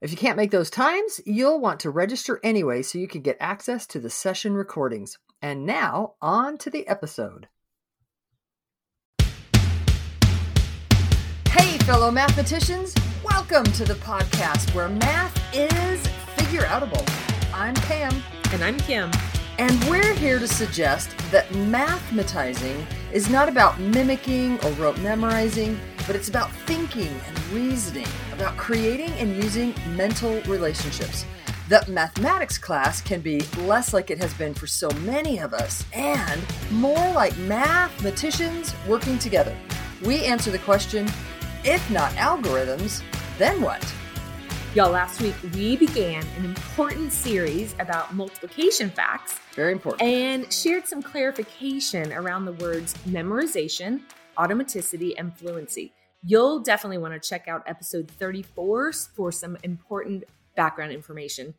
[0.00, 3.36] If you can't make those times, you'll want to register anyway so you can get
[3.40, 5.18] access to the session recordings.
[5.42, 7.48] And now, on to the episode.
[11.48, 12.94] Hey, fellow mathematicians,
[13.24, 16.06] welcome to the podcast where math is
[16.36, 17.04] figure outable.
[17.52, 18.22] I'm Pam.
[18.52, 19.10] And I'm Kim.
[19.58, 25.76] And we're here to suggest that mathematizing is not about mimicking or rote memorizing,
[26.08, 31.26] but it's about thinking and reasoning, about creating and using mental relationships.
[31.68, 35.84] That mathematics class can be less like it has been for so many of us
[35.92, 39.54] and more like mathematicians working together.
[40.02, 41.06] We answer the question
[41.62, 43.02] if not algorithms,
[43.36, 43.84] then what?
[44.74, 49.38] Y'all, last week we began an important series about multiplication facts.
[49.54, 50.08] Very important.
[50.08, 54.00] And shared some clarification around the words memorization,
[54.38, 55.92] automaticity, and fluency.
[56.22, 60.24] You'll definitely want to check out episode 34 for some important
[60.56, 61.54] background information.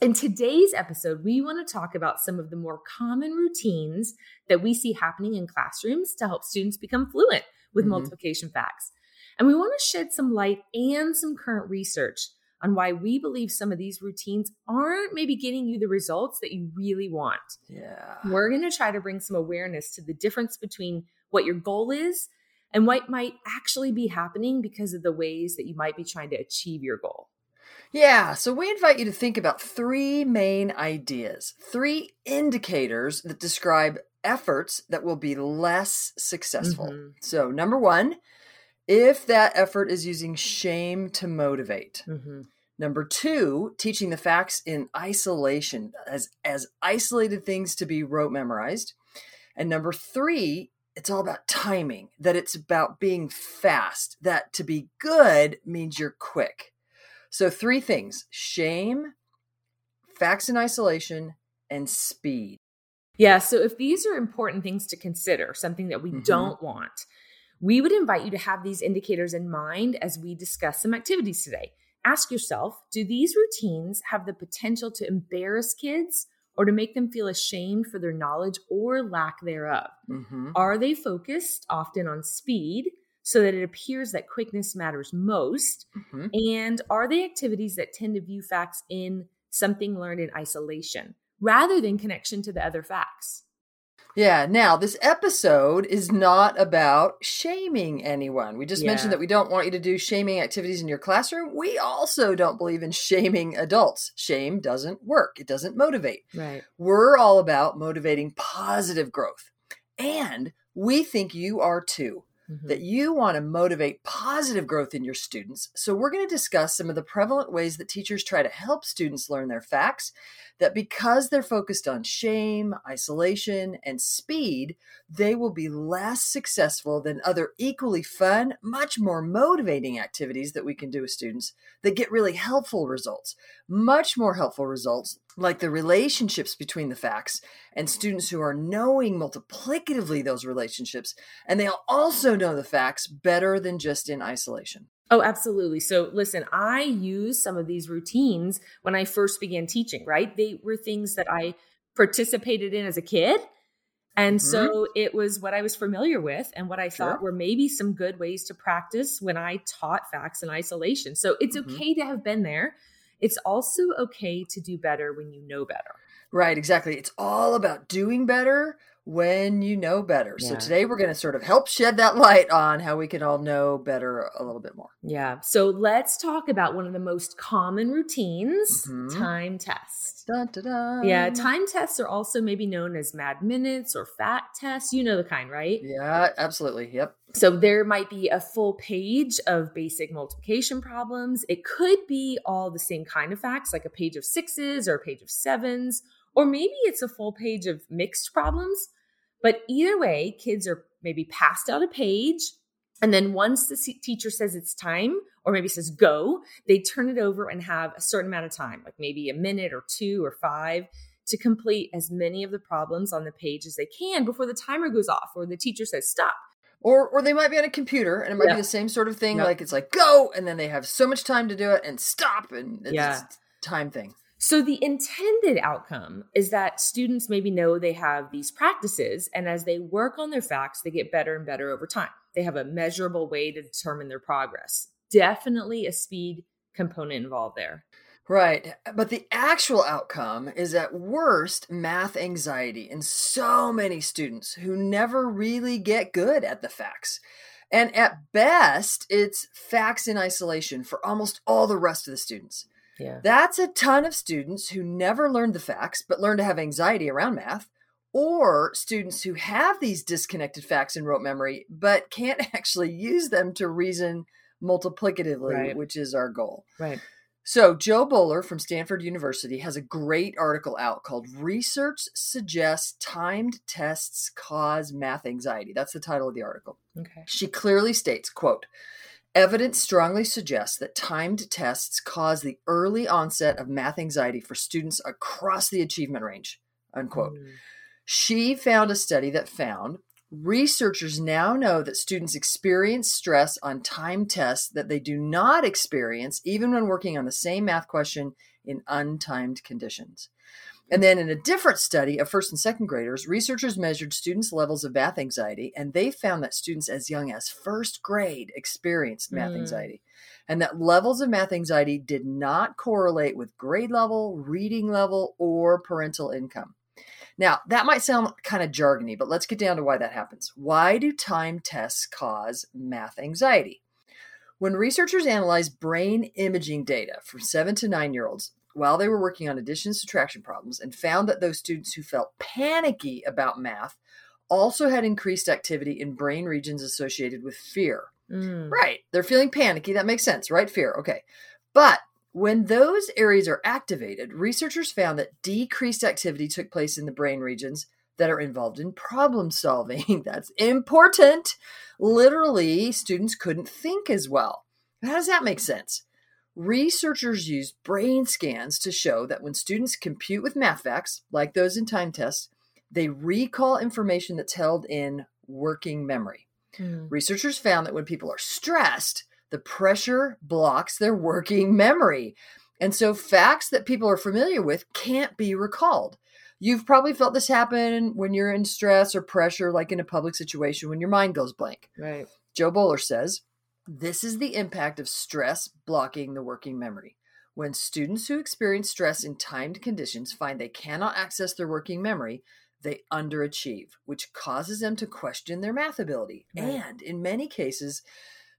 [0.00, 4.14] In today's episode, we want to talk about some of the more common routines
[4.48, 7.92] that we see happening in classrooms to help students become fluent with mm-hmm.
[7.92, 8.90] multiplication facts.
[9.38, 12.18] And we want to shed some light and some current research
[12.62, 16.52] on why we believe some of these routines aren't maybe getting you the results that
[16.52, 17.40] you really want.
[17.68, 18.16] Yeah.
[18.24, 21.90] We're going to try to bring some awareness to the difference between what your goal
[21.90, 22.28] is
[22.72, 26.30] and what might actually be happening because of the ways that you might be trying
[26.30, 27.28] to achieve your goal.
[27.92, 33.98] Yeah, so we invite you to think about three main ideas, three indicators that describe
[34.24, 36.86] efforts that will be less successful.
[36.86, 37.08] Mm-hmm.
[37.20, 38.16] So, number one,
[38.88, 42.02] if that effort is using shame to motivate.
[42.06, 42.42] Mm-hmm.
[42.78, 48.94] Number two, teaching the facts in isolation as, as isolated things to be rote memorized.
[49.54, 54.88] And number three, it's all about timing, that it's about being fast, that to be
[54.98, 56.72] good means you're quick.
[57.30, 59.14] So, three things shame,
[60.18, 61.34] facts in isolation,
[61.70, 62.58] and speed.
[63.16, 63.38] Yeah.
[63.38, 66.22] So, if these are important things to consider, something that we mm-hmm.
[66.22, 67.06] don't want,
[67.60, 71.42] we would invite you to have these indicators in mind as we discuss some activities
[71.44, 71.72] today.
[72.04, 76.26] Ask yourself do these routines have the potential to embarrass kids
[76.56, 79.88] or to make them feel ashamed for their knowledge or lack thereof?
[80.08, 80.50] Mm-hmm.
[80.54, 82.90] Are they focused often on speed?
[83.24, 85.86] So that it appears that quickness matters most?
[85.96, 86.26] Mm-hmm.
[86.50, 91.80] And are they activities that tend to view facts in something learned in isolation rather
[91.80, 93.44] than connection to the other facts?
[94.16, 94.46] Yeah.
[94.48, 98.58] Now, this episode is not about shaming anyone.
[98.58, 98.90] We just yeah.
[98.90, 101.56] mentioned that we don't want you to do shaming activities in your classroom.
[101.56, 104.12] We also don't believe in shaming adults.
[104.16, 106.24] Shame doesn't work, it doesn't motivate.
[106.34, 106.62] Right.
[106.78, 109.50] We're all about motivating positive growth.
[109.98, 112.66] And we think you are too mm-hmm.
[112.68, 115.70] that you want to motivate positive growth in your students.
[115.74, 118.84] So, we're going to discuss some of the prevalent ways that teachers try to help
[118.84, 120.12] students learn their facts.
[120.60, 124.76] That because they're focused on shame, isolation, and speed,
[125.10, 130.74] they will be less successful than other equally fun, much more motivating activities that we
[130.74, 131.52] can do with students
[131.82, 133.34] that get really helpful results.
[133.68, 137.40] Much more helpful results like the relationships between the facts
[137.74, 141.14] and students who are knowing multiplicatively those relationships
[141.46, 146.44] and they'll also know the facts better than just in isolation oh absolutely so listen
[146.52, 151.14] i use some of these routines when i first began teaching right they were things
[151.14, 151.54] that i
[151.96, 153.40] participated in as a kid
[154.16, 154.46] and mm-hmm.
[154.46, 157.12] so it was what I was familiar with and what I sure.
[157.12, 161.16] thought were maybe some good ways to practice when I taught facts in isolation.
[161.16, 161.74] So it's mm-hmm.
[161.74, 162.74] okay to have been there
[163.22, 165.94] it's also okay to do better when you know better.
[166.32, 166.96] Right, exactly.
[166.96, 170.36] It's all about doing better when you know better.
[170.38, 170.50] Yeah.
[170.50, 173.22] So today we're going to sort of help shed that light on how we can
[173.22, 174.90] all know better a little bit more.
[175.02, 175.40] Yeah.
[175.40, 179.18] So let's talk about one of the most common routines, mm-hmm.
[179.18, 180.24] time tests.
[180.24, 181.04] Dun, dun, dun.
[181.04, 184.92] Yeah, time tests are also maybe known as mad minutes or fat tests.
[184.92, 185.80] You know the kind, right?
[185.82, 186.90] Yeah, absolutely.
[186.92, 187.16] Yep.
[187.34, 191.44] So there might be a full page of basic multiplication problems.
[191.48, 194.96] It could be all the same kind of facts, like a page of sixes or
[194.96, 196.02] a page of sevens
[196.34, 198.88] or maybe it's a full page of mixed problems.
[199.42, 202.42] But either way, kids are maybe passed out a page
[203.02, 207.18] And then once the teacher says it's time, or maybe says go, they turn it
[207.18, 210.36] over and have a certain amount of time, like maybe a minute or two or
[210.40, 210.86] five,
[211.26, 214.54] to complete as many of the problems on the page as they can before the
[214.54, 216.36] timer goes off or the teacher says stop.
[216.80, 219.08] Or, or they might be on a computer and it might be the same sort
[219.08, 219.36] of thing.
[219.38, 221.98] Like it's like go, and then they have so much time to do it and
[221.98, 223.20] stop, and it's Yeah.
[223.60, 224.14] time thing.
[224.42, 229.64] So the intended outcome is that students maybe know they have these practices and as
[229.64, 232.08] they work on their facts they get better and better over time.
[232.34, 234.88] They have a measurable way to determine their progress.
[235.12, 236.42] Definitely a speed
[236.74, 237.84] component involved there.
[238.28, 238.74] Right.
[238.92, 245.28] But the actual outcome is at worst math anxiety in so many students who never
[245.28, 247.20] really get good at the facts.
[247.70, 252.66] And at best, it's facts in isolation for almost all the rest of the students.
[253.02, 253.20] Yeah.
[253.22, 257.10] That's a ton of students who never learned the facts but learn to have anxiety
[257.10, 257.68] around math,
[258.12, 263.52] or students who have these disconnected facts in rote memory but can't actually use them
[263.54, 264.24] to reason
[264.62, 265.76] multiplicatively, Right.
[265.76, 266.64] which is our goal.
[266.78, 267.00] Right.
[267.44, 273.58] So, Jo Boaler from Stanford University has a great article out called Research Suggests Timed
[273.66, 275.72] Tests Cause Math Anxiety.
[275.74, 276.78] That's the title of the article.
[276.96, 277.24] Okay.
[277.26, 278.66] She clearly states, quote,
[279.34, 285.00] Evidence strongly suggests that timed tests cause the early onset of math anxiety for students
[285.06, 286.60] across the achievement range.
[286.94, 287.32] Unquote.
[287.32, 287.52] Mm.
[288.04, 289.98] She found a study that found
[290.30, 296.40] researchers now know that students experience stress on timed tests that they do not experience
[296.44, 298.32] even when working on the same math question
[298.64, 300.28] in untimed conditions.
[300.90, 304.84] And then in a different study of first and second graders, researchers measured students' levels
[304.84, 309.52] of math anxiety, and they found that students as young as first grade experienced math
[309.52, 309.56] Mm.
[309.56, 310.02] anxiety.
[310.48, 315.78] And that levels of math anxiety did not correlate with grade level, reading level, or
[315.80, 316.74] parental income.
[317.38, 320.52] Now, that might sound kind of jargony, but let's get down to why that happens.
[320.56, 323.81] Why do time tests cause math anxiety?
[324.62, 329.20] When researchers analyzed brain imaging data from seven to nine year olds while they were
[329.20, 333.58] working on addition and subtraction problems and found that those students who felt panicky about
[333.58, 333.98] math
[334.48, 338.04] also had increased activity in brain regions associated with fear.
[338.30, 338.70] Mm.
[338.70, 339.00] Right.
[339.10, 339.94] They're feeling panicky.
[339.94, 340.70] That makes sense, right?
[340.70, 340.94] Fear.
[341.00, 341.24] Okay.
[341.74, 341.98] But
[342.30, 347.40] when those areas are activated, researchers found that decreased activity took place in the brain
[347.40, 347.88] regions
[348.22, 350.22] that are involved in problem solving.
[350.24, 351.56] That's important.
[351.98, 354.64] Literally, students couldn't think as well.
[355.02, 356.04] How does that make sense?
[356.54, 361.76] Researchers used brain scans to show that when students compute with math facts, like those
[361.76, 362.48] in time tests,
[362.92, 366.46] they recall information that's held in working memory.
[366.78, 367.08] Mm.
[367.10, 372.36] Researchers found that when people are stressed, the pressure blocks their working memory.
[372.80, 376.18] And so facts that people are familiar with can't be recalled.
[376.64, 380.36] You've probably felt this happen when you're in stress or pressure, like in a public
[380.36, 381.88] situation, when your mind goes blank.
[381.98, 382.26] Right.
[382.54, 383.40] Jo Boaler says
[383.88, 387.16] this is the impact of stress blocking the working memory.
[387.54, 392.44] When students who experience stress in timed conditions find they cannot access their working memory,
[392.80, 396.82] they underachieve, which causes them to question their math ability Right.
[396.86, 398.02] and, in many cases,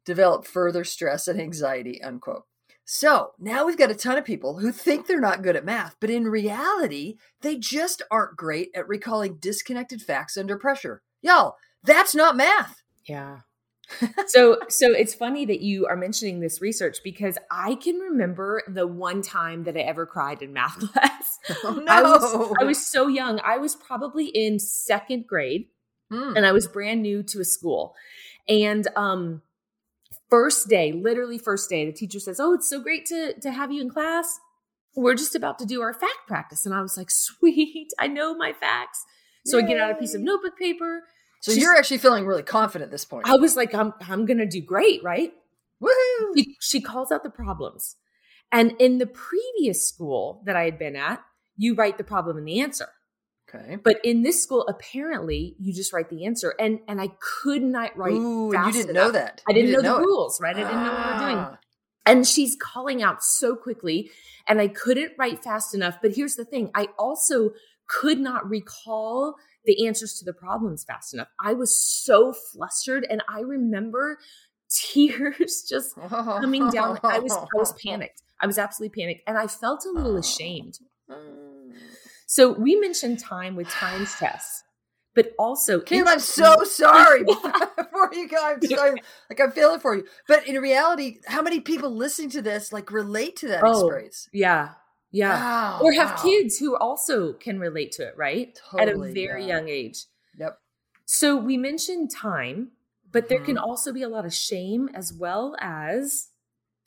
[0.06, 2.04] develop further stress and anxiety.
[2.04, 2.44] Unquote.
[2.86, 5.96] So now we've got a ton of people who think they're not good at math,
[6.00, 11.02] but in reality, they just aren't great at recalling disconnected facts under pressure.
[11.22, 12.84] Y'all, that's not math.
[13.06, 13.40] Yeah.
[14.28, 18.88] so so it's funny that you are mentioning this research because I can remember the
[18.88, 21.40] one time that I ever cried in math class.
[21.66, 21.92] Oh, no.
[21.92, 23.42] I was I was so young.
[23.44, 25.68] I was probably in second grade
[26.10, 26.36] Hmm.
[26.38, 27.96] and I was brand new to a school.
[28.48, 29.42] And um
[30.30, 33.72] first day, literally first day, the teacher says, "Oh, it's so great to to have
[33.72, 34.40] you in class.
[34.96, 38.36] We're just about to do our fact practice." And I was like, "Sweet, I know
[38.36, 39.04] my facts."
[39.46, 41.04] So I get out a piece of notebook paper.
[41.42, 43.28] So She's- you're actually feeling really confident at this point.
[43.28, 45.34] I was like, "I'm I'm going to do great, right?"
[45.82, 46.38] Woohoo!
[46.38, 47.98] she, she calls out the problems.
[48.52, 51.22] And in the previous school that I had been at,
[51.58, 52.88] you write the problem and the answer.
[53.54, 53.76] Okay.
[53.76, 56.54] But in this school, apparently, you just write the answer.
[56.60, 57.10] And and I
[57.42, 58.14] could not write.
[58.14, 59.06] Ooh, you didn't enough.
[59.08, 59.42] know that.
[59.48, 60.06] I didn't You know the it.
[60.06, 60.56] rules, right?
[60.56, 61.38] I didn't know what we were doing.
[61.38, 61.60] Ah.
[62.06, 64.10] And she's calling out so quickly,
[64.48, 65.98] and I couldn't write fast enough.
[66.02, 67.52] But here's the thing I also
[67.88, 71.30] could not recall the answers to the problems fast enough.
[71.40, 74.18] I was so flustered, and I remember
[74.70, 77.00] tears just coming down.
[77.04, 78.24] I was I was panicked.
[78.42, 80.80] I was absolutely panicked, and I felt a little ashamed.
[82.34, 84.64] So we mentioned time with times tests,
[85.14, 87.24] but also Kim, I'm so sorry.
[87.78, 88.96] Before you go, I'm so,
[89.30, 90.06] like I'm feeling for you.
[90.28, 94.30] But in reality, how many people listening to this like relate to that Oh, experience?
[94.34, 94.70] yeah,
[95.12, 96.24] yeah, Wow, or have wow.
[96.24, 98.60] kids who also can relate to it, right?
[98.80, 99.58] At a very yeah.
[99.58, 100.06] young age.
[100.40, 100.58] Yep.
[101.06, 102.72] So we mentioned time,
[103.12, 103.64] but there can mm-hmm.
[103.64, 106.30] also be a lot of shame as well as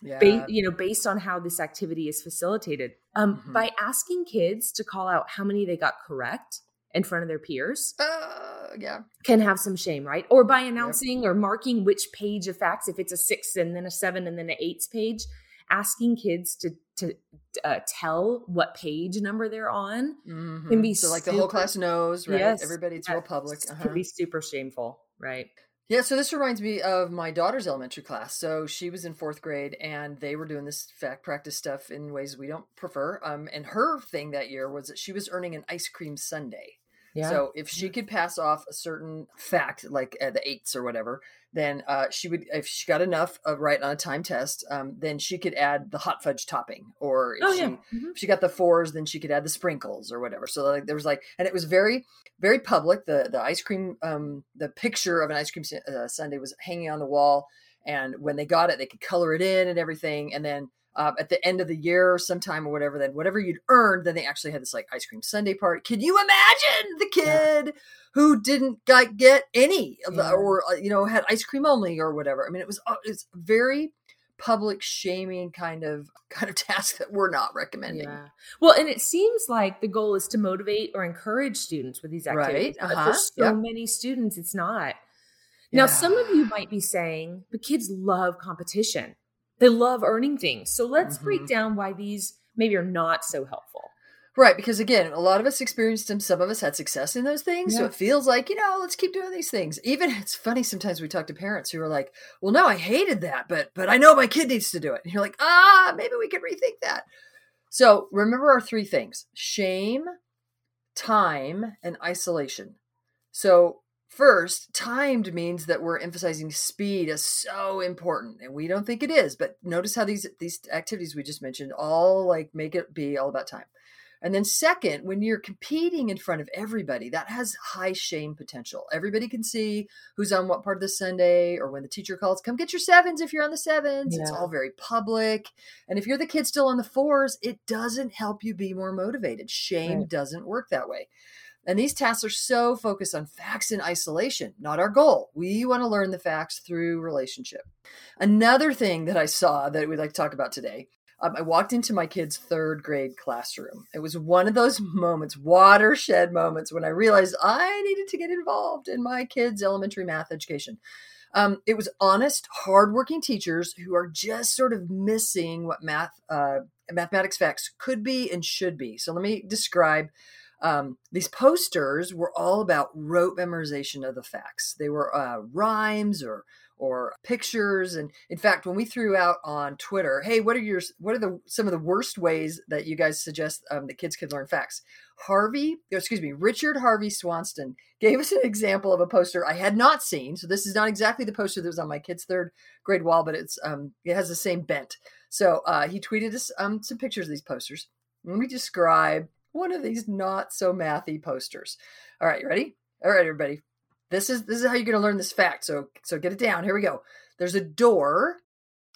[0.02, 0.18] Yeah.
[0.18, 3.52] ba- you know based on how this activity is facilitated um, Mhm.
[3.52, 6.60] by asking kids to call out how many they got correct
[6.94, 9.00] in front of their peers uh, yeah.
[9.24, 12.98] can have some shame right or by announcing or marking which page of facts if
[12.98, 15.24] it's a six and then a seven and then an eights page
[15.70, 17.14] asking kids to to
[17.64, 20.82] uh, tell what page number they're on Mhm.
[20.82, 22.38] be so like the whole class knows, right?
[22.38, 23.60] Yes, Everybody, it's real public.
[23.62, 23.88] can Uh-huh.
[23.92, 25.48] be super shameful right
[25.88, 28.36] Yeah, so this reminds me of my daughter's elementary class.
[28.36, 32.12] So she was in fourth grade and they were doing this fact practice stuff in
[32.12, 33.20] ways we don't prefer.
[33.22, 36.78] Um, and her thing that year was that she was earning an ice cream sundae.
[37.16, 40.82] Yeah So if she could pass off a certain fact, like uh, the eights or
[40.82, 41.20] whatever,
[41.52, 42.44] then uh, she would.
[42.52, 45.90] If she got enough uh, right on a time test, um, then she could add
[45.90, 46.92] the hot fudge topping.
[47.00, 48.10] Or if oh she yeah Mhm.
[48.12, 50.46] if she got the fours, then she could add the sprinkles or whatever.
[50.46, 52.04] So like there was like, and it was very,
[52.40, 53.06] very public.
[53.06, 56.90] The the ice cream, um, the picture of an ice cream uh, sundae was hanging
[56.90, 57.46] on the wall,
[57.86, 60.34] and when they got it, they could color it in and everything.
[60.34, 63.38] And then uh, at the end of the year, or sometime or whatever, then whatever
[63.38, 65.84] you'd earned, then they actually had this like ice cream sundae part.
[65.84, 67.74] Can you imagine the kid?
[68.14, 70.32] Who didn't like get any, of the, Yeah.
[70.32, 72.46] or uh, you know had ice cream only or whatever?
[72.46, 73.92] I mean, it was uh, it's very
[74.38, 78.08] public shaming kind of kind of task that we're not recommending.
[78.08, 78.28] Yeah.
[78.60, 82.26] Well, and it seems like the goal is to motivate or encourage students with these
[82.26, 82.76] activities.
[82.80, 83.56] Right, But uh-huh, for so yep.
[83.56, 84.94] many students, it's not.
[85.72, 89.14] Now, some of you might be saying, but kids love competition.
[89.58, 90.70] They love earning things.
[90.70, 91.48] So let's break Mhm.
[91.48, 93.90] down why these maybe are not so helpful.
[94.38, 96.20] Right, because again, a lot of us experienced them.
[96.20, 97.74] Some of us had success in those things.
[97.74, 99.80] So it feels like, you know, let's keep doing these things.
[99.82, 103.22] Even it's funny sometimes we talk to parents who are like, well, no, I hated
[103.22, 105.00] that, but but I know my kid needs to do it.
[105.04, 107.04] And you're like, ah, maybe we could rethink that.
[107.70, 110.04] So remember our three things shame,
[110.94, 112.74] time, and isolation.
[113.32, 113.80] So
[114.16, 118.40] first, timed means that we're emphasizing speed as so important.
[118.40, 121.72] And we don't think it is, but notice how these these activities we just mentioned
[121.72, 123.66] all like make it be all about time.
[124.22, 128.86] And then, second, when you're competing in front of everybody, that has high shame potential.
[128.90, 132.40] Everybody can see who's on what part of the sundae or when the teacher calls,
[132.40, 134.16] come get your sevens if you're on the sevens.
[134.16, 135.50] It's all very public.
[135.86, 138.90] And if you're the kid still on the fours, it doesn't help you be more
[138.90, 139.50] motivated.
[139.50, 140.08] Shame Right.
[140.08, 141.08] doesn't work that way.
[141.66, 145.30] And these tasks are so focused on facts in isolation, not our goal.
[145.34, 147.62] We want to learn the facts through relationship.
[148.18, 150.88] Another thing that I saw that we'd like to talk about today
[151.22, 153.86] um, I walked into my kid's third grade classroom.
[153.94, 158.30] It was one of those moments, watershed moments, when I realized I needed to get
[158.30, 160.78] involved in my kids' elementary math education.
[161.34, 166.60] Um, it was honest, hardworking teachers who are just sort of missing what math, uh,
[166.90, 168.96] mathematics facts could be and should be.
[168.98, 170.08] So let me describe.
[170.62, 174.74] Um, these posters were all about rote memorization of the facts.
[174.78, 176.44] They were uh, rhymes or
[176.78, 177.94] or pictures.
[177.94, 181.18] And in fact when we threw out on twitter hey what are your what are
[181.18, 184.46] the some of the worst ways that you guys suggest um, that kids could learn
[184.46, 184.82] facts?
[185.20, 189.76] Harvey excuse me richard harvey swanston gave us an example of a poster i had
[189.76, 190.36] not seen.
[190.36, 192.52] So this is not exactly the poster that was on my kid's third
[192.84, 194.96] grade wall but it's um it has the same bent.
[195.28, 197.88] So uh, he tweeted us um, some pictures of these posters.
[198.24, 201.76] Let me describe one of these not so mathy posters
[202.20, 203.62] all right you ready all right everybody
[204.10, 205.64] this is this is how you're going to learn this fact.
[205.64, 206.64] So so get it down.
[206.64, 207.02] Here we go.
[207.38, 208.38] There's a door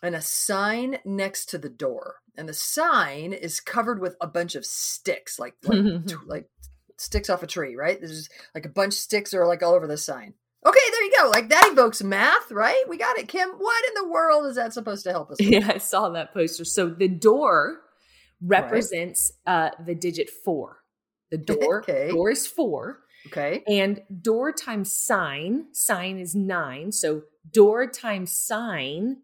[0.02, 4.54] and a sign next to the door, and the sign is covered with a bunch
[4.54, 5.84] of sticks, like like,
[6.26, 6.48] like
[6.96, 7.76] sticks off a tree.
[7.76, 7.98] Right?
[8.00, 10.34] There's like a bunch of sticks are like all over the sign.
[10.64, 11.30] Okay, there you go.
[11.30, 12.84] Like that evokes math, right?
[12.88, 13.48] We got it, Kim.
[13.48, 15.38] What in the world is that supposed to help us?
[15.40, 15.48] With?
[15.50, 16.64] Yeah, I saw that poster.
[16.64, 17.80] So the door
[18.42, 20.78] represents uh, the digit four.
[21.30, 22.10] The door, Okay.
[22.10, 23.00] door is four.
[23.26, 23.62] Okay.
[23.68, 26.90] And door times sign, sign is nine.
[26.92, 29.18] So door times sign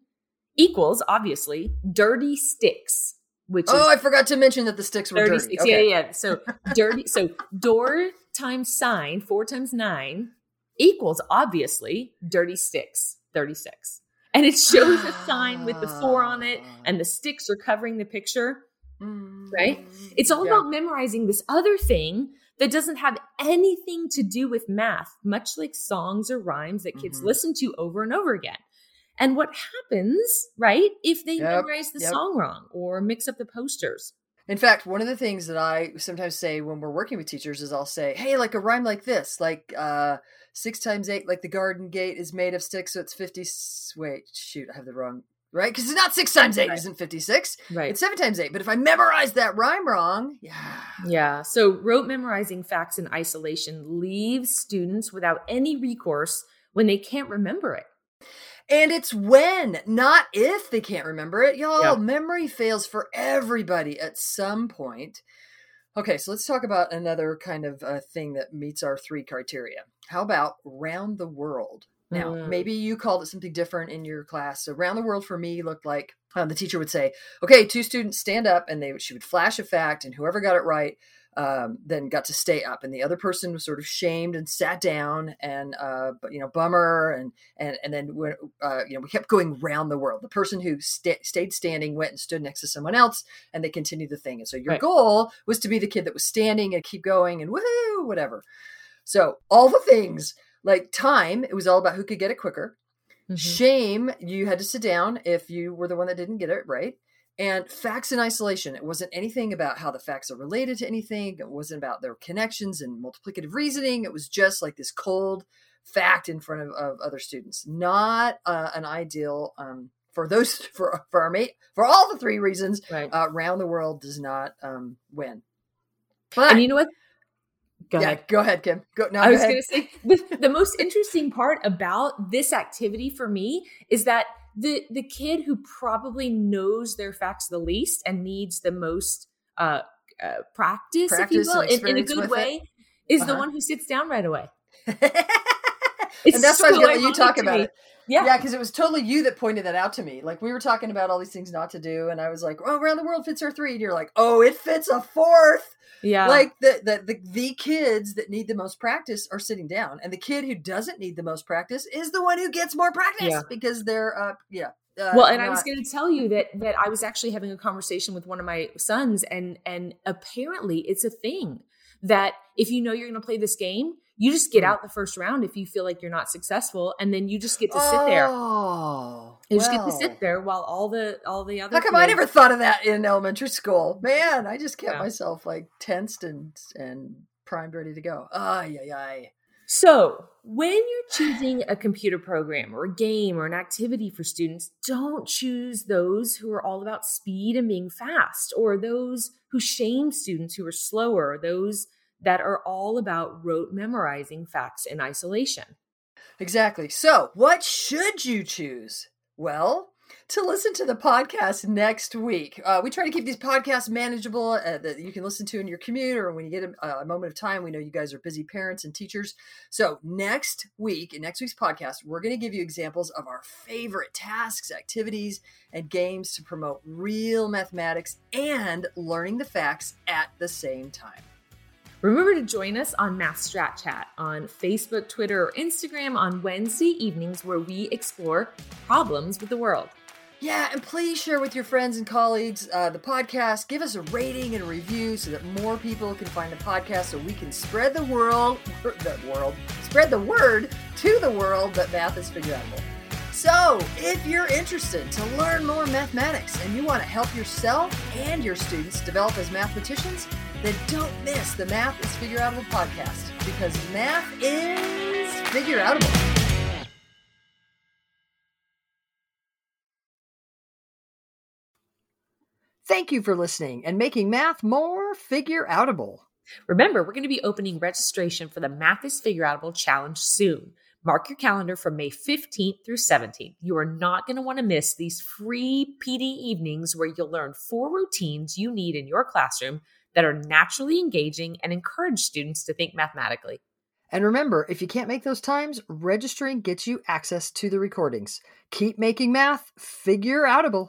[0.56, 3.14] equals obviously dirty sticks,
[3.48, 5.38] which Oh, I forgot to mention that the sticks were dirty.
[5.38, 5.62] sticks.
[5.62, 5.88] Okay.
[5.90, 6.10] Yeah, yeah.
[6.12, 6.40] So
[6.74, 7.06] dirty.
[7.06, 10.32] So door times sign, four times nine
[10.78, 14.02] equals obviously dirty sticks, 36.
[14.34, 17.96] And it shows a sign with the four on it, and the sticks are covering
[17.96, 18.58] the picture.
[19.00, 19.86] Right?
[20.16, 20.52] It's all Yeah.
[20.58, 25.74] about memorizing this other thing that doesn't have anything to do with math, much like
[25.74, 27.24] songs or rhymes that kids Mhm.
[27.24, 28.56] listen to over and over again.
[29.18, 32.10] And what happens, right, if they Yep, memorize the yep.
[32.10, 34.12] song wrong or mix up the posters?
[34.48, 37.60] In fact, one of the things that I sometimes say when we're working with teachers
[37.62, 40.18] is I'll say, "Hey, like a rhyme like this, like uh,
[40.52, 43.40] six times eight, like the garden gate is made of sticks, so it's fifty.
[43.40, 45.24] s- Wait, shoot, I have the wrong
[45.56, 46.78] right because it's not six times eight, Right.
[46.78, 47.56] isn't fifty six.
[47.72, 47.90] Right.
[47.90, 48.52] It's seven times eight.
[48.52, 51.42] But if I memorize that rhyme wrong, yeah, Yeah.
[51.42, 57.74] So rote memorizing facts in isolation leaves students without any recourse when they can't remember
[57.74, 57.84] it.
[58.68, 61.56] And it's when, not if they can't remember it.
[61.56, 61.94] Y'all, Yeah.
[61.96, 65.22] memory fails for everybody at some point.
[65.96, 69.84] Okay, so let's talk about another kind of uh, thing that meets our three criteria.
[70.08, 71.86] How about round the world?
[72.10, 72.48] Now, Mm.
[72.48, 74.64] maybe you called it something different in your class.
[74.64, 77.82] So, round the world for me looked like um, the teacher would say, "Okay, two
[77.82, 80.96] students stand up," and they she would flash a fact, and whoever got it right
[81.36, 84.48] um, then got to stay up, and the other person was sort of shamed and
[84.48, 88.94] sat down, and uh, but you know, bummer, and and and then when uh, you
[88.94, 90.22] know we kept going round the world.
[90.22, 93.22] The person who sta stayed standing went and stood next to someone else,
[93.52, 94.40] and they continued the thing.
[94.40, 94.80] And so your Right.
[94.80, 98.42] goal was to be the kid that was standing and keep going and woohoo, whatever.
[99.04, 100.34] So all the things
[100.66, 102.76] like time, it was all about who could get it quicker.
[103.30, 103.38] Mhm.
[103.38, 106.66] Shame, you had to sit down if you were the one that didn't get it
[106.66, 106.98] right.
[107.38, 108.74] And facts in isolation.
[108.74, 111.36] It wasn't anything about how the facts are related to anything.
[111.38, 114.04] It wasn't about their connections and multiplicative reasoning.
[114.04, 115.44] It was just like this cold
[115.84, 117.64] fact in front of, of other students.
[117.66, 122.38] Not uh, an ideal um, for those for for our mate for all the three
[122.38, 122.80] reasons.
[122.90, 123.12] Right.
[123.12, 125.42] Uh, round the world does not um, win.
[126.34, 126.88] But and you know what?
[127.90, 128.24] Go yeah, ahead.
[128.28, 128.82] go ahead, Kim.
[128.96, 129.08] Go.
[129.12, 133.10] No, I go was going to say the, the most interesting part about this activity
[133.10, 134.26] for me is that
[134.56, 139.28] the the kid who probably knows their facts the least and needs the most
[139.58, 139.82] uh,
[140.22, 142.62] uh, practice, Practice if you will, in, in a good way,
[143.08, 143.40] is the Uh-huh.
[143.40, 144.48] one who sits down right away.
[144.86, 144.98] and
[146.42, 147.70] that's why I was going to let you talk about it.
[148.08, 148.24] Yeah.
[148.24, 150.20] Yeah, because it was totally you that pointed that out to me.
[150.22, 152.60] Like we were talking about all these things not to do, and I was like,
[152.64, 153.72] "Oh, around the world fits our three.
[153.72, 155.74] and you're like, "Oh, it fits a fourth.
[156.02, 156.28] yeah.
[156.28, 160.12] Like the, the the the kids that need the most practice are sitting down, and
[160.12, 163.28] the kid who doesn't need the most practice is the one who gets more practice
[163.30, 163.42] Yeah.
[163.48, 164.68] because they're uh yeah.
[164.98, 167.50] Uh, well and i was going to tell you that that i was actually having
[167.52, 171.60] a conversation with one of my sons and and apparently it's a thing
[172.02, 174.66] that if you know you're going to play this game you just get Mm.
[174.68, 177.58] out the first round if you feel like you're not successful and then you just
[177.60, 181.44] get to sit there Oh, you just get to sit there while all the all
[181.44, 183.98] the other How come I kids- never thought of that in elementary school?
[184.02, 184.98] Man, I just kept Yeah.
[185.02, 188.28] myself like tensed and and primed, ready to go.
[188.32, 189.32] Ay, ay, ay.
[189.68, 194.70] So, when you're choosing a computer program or a game or an activity for students,
[194.86, 200.12] don't choose those who are all about speed and being fast, or those who shame
[200.12, 201.88] students who are slower, or those
[202.26, 205.76] that are all about rote memorizing facts in isolation.
[206.40, 206.88] Exactly.
[206.88, 209.08] So, what should you choose?
[209.36, 209.90] Well,
[210.28, 212.60] to listen to the podcast next week.
[212.64, 215.68] Uh, we try to keep these podcasts manageable uh, that you can listen to in
[215.68, 217.62] your commute or when you get a, a moment of time.
[217.62, 219.36] We know you guys are busy parents and teachers.
[219.70, 223.42] So, next week, in next week's podcast, we're going to give you examples of our
[223.44, 230.48] favorite tasks, activities, and games to promote real mathematics and learning the facts at the
[230.48, 231.22] same time.
[232.02, 236.94] Remember to join us on Math Strat Chat on Facebook, Twitter, or Instagram on Wednesday
[237.02, 238.52] evenings, where we explore
[238.86, 239.88] problems with the world.
[240.40, 243.68] Yeah, and please share with your friends and colleagues uh, the podcast.
[243.68, 247.04] Give us a rating and a review so that more people can find the podcast,
[247.04, 251.90] so we can spread the world, the world, spread the word to the world that
[251.92, 252.82] math is figure outable.
[253.32, 258.44] So, if you're interested to learn more mathematics and you want to help yourself and
[258.44, 260.26] your students develop as mathematicians,
[260.66, 266.10] then don't miss the Math is Figure Outable podcast because math is figure outable.
[272.88, 276.18] Thank you for listening and making math more figure outable.
[276.66, 280.72] Remember, we're going to be opening registration for the Math is Figure Outable Challenge soon.
[281.04, 283.54] Mark your calendar from May 15th through 17th.
[283.60, 287.54] You are not going to want to miss these free PD evenings where you'll learn
[287.54, 289.82] four routines you need in your classroom
[290.16, 293.60] that are naturally engaging and encourage students to think mathematically.
[294.10, 298.40] And remember, if you can't make those times, registering gets you access to the recordings.
[298.70, 300.88] Keep making math figure outable.